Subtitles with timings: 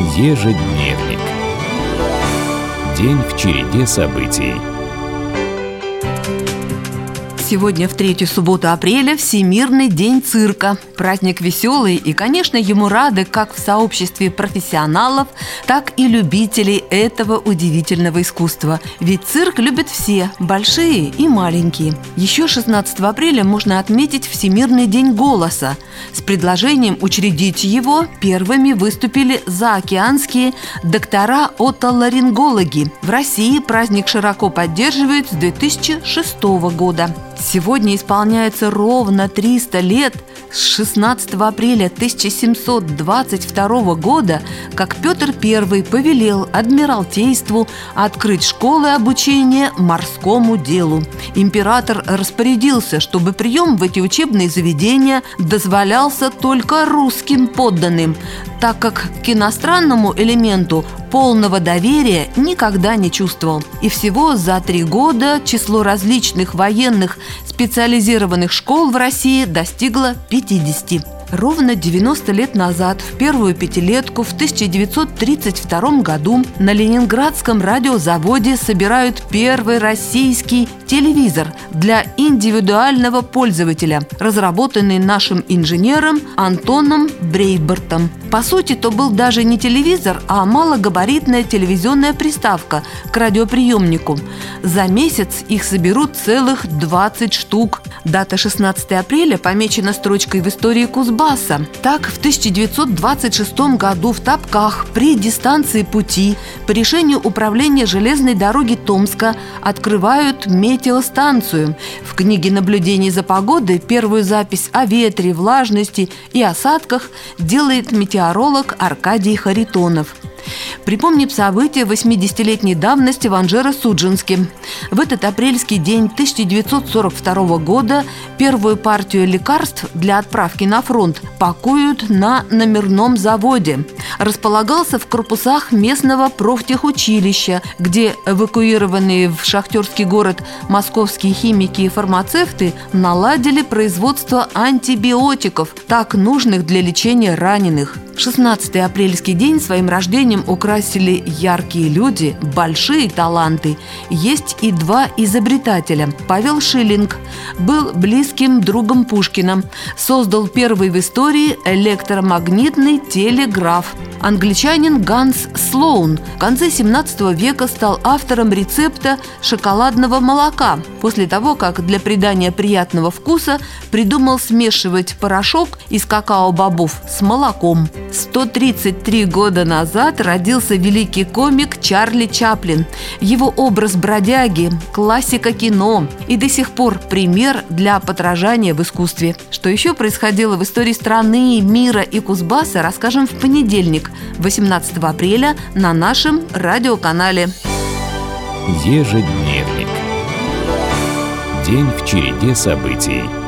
[0.00, 1.18] Ежедневник.
[2.96, 4.54] День в череде событий.
[7.50, 10.76] Сегодня в третью субботу апреля Всемирный день цирка.
[10.98, 15.28] Праздник веселый и, конечно, ему рады как в сообществе профессионалов,
[15.66, 18.80] так и любителей этого удивительного искусства.
[19.00, 21.94] Ведь цирк любят все, большие и маленькие.
[22.16, 25.78] Еще 16 апреля можно отметить Всемирный день голоса.
[26.12, 30.52] С предложением учредить его первыми выступили заокеанские
[30.84, 32.92] доктора-отоларингологи.
[33.00, 37.14] В России праздник широко поддерживают с 2006 года.
[37.40, 40.14] Сегодня исполняется ровно 300 лет
[40.52, 44.42] с 16 апреля 1722 года,
[44.74, 51.02] как Петр I повелел Адмиралтейству открыть школы обучения морскому делу.
[51.34, 58.16] Император распорядился, чтобы прием в эти учебные заведения дозволялся только русским подданным,
[58.60, 63.62] так как к иностранному элементу полного доверия никогда не чувствовал.
[63.82, 71.18] И всего за три года число различных военных специализированных школ в России достигло 50.
[71.30, 79.78] Ровно 90 лет назад, в первую пятилетку, в 1932 году, на Ленинградском радиозаводе собирают первый
[79.78, 88.08] российский телевизор для индивидуального пользователя, разработанный нашим инженером Антоном Брейбертом.
[88.30, 94.18] По сути, то был даже не телевизор, а малогабаритная телевизионная приставка к радиоприемнику.
[94.62, 97.80] За месяц их соберут целых 20 штук.
[98.04, 101.66] Дата 16 апреля помечена строчкой в истории Кузбасса.
[101.82, 109.36] Так, в 1926 году в Тапках при дистанции пути по решению управления железной дороги Томска
[109.62, 111.76] открывают метеостанцию.
[112.04, 118.17] В книге наблюдений за погодой первую запись о ветре, влажности и осадках делает метеоролог
[118.78, 120.14] Аркадий Харитонов.
[120.84, 124.46] Припомним события 80-летней давности в Анжеро-Судженске.
[124.90, 128.04] В этот апрельский день 1942 года
[128.38, 133.84] первую партию лекарств для отправки на фронт пакуют на номерном заводе.
[134.18, 143.62] Располагался в корпусах местного профтехучилища, где эвакуированные в шахтерский город московские химики и фармацевты наладили
[143.62, 147.98] производство антибиотиков, так нужных для лечения раненых.
[148.18, 153.78] 16 апрельский день своим рождением украсили яркие люди, большие таланты.
[154.10, 156.08] Есть и два изобретателя.
[156.26, 157.16] Павел Шиллинг
[157.58, 159.62] был близким другом Пушкина.
[159.96, 163.94] Создал первый в истории электромагнитный телеграф.
[164.20, 171.86] Англичанин Ганс Слоун в конце 17 века стал автором рецепта шоколадного молока после того, как
[171.86, 173.58] для придания приятного вкуса
[173.92, 177.88] придумал смешивать порошок из какао-бобов с молоком.
[178.12, 182.86] 133 года назад родился великий комик Чарли Чаплин.
[183.20, 184.47] Его образ бродяги–
[184.92, 189.36] классика кино и до сих пор пример для подражания в искусстве.
[189.50, 195.92] Что еще происходило в истории страны, мира и Кузбасса, расскажем в понедельник, 18 апреля на
[195.92, 197.48] нашем радиоканале.
[198.84, 199.88] Ежедневник.
[201.66, 203.47] День в череде событий.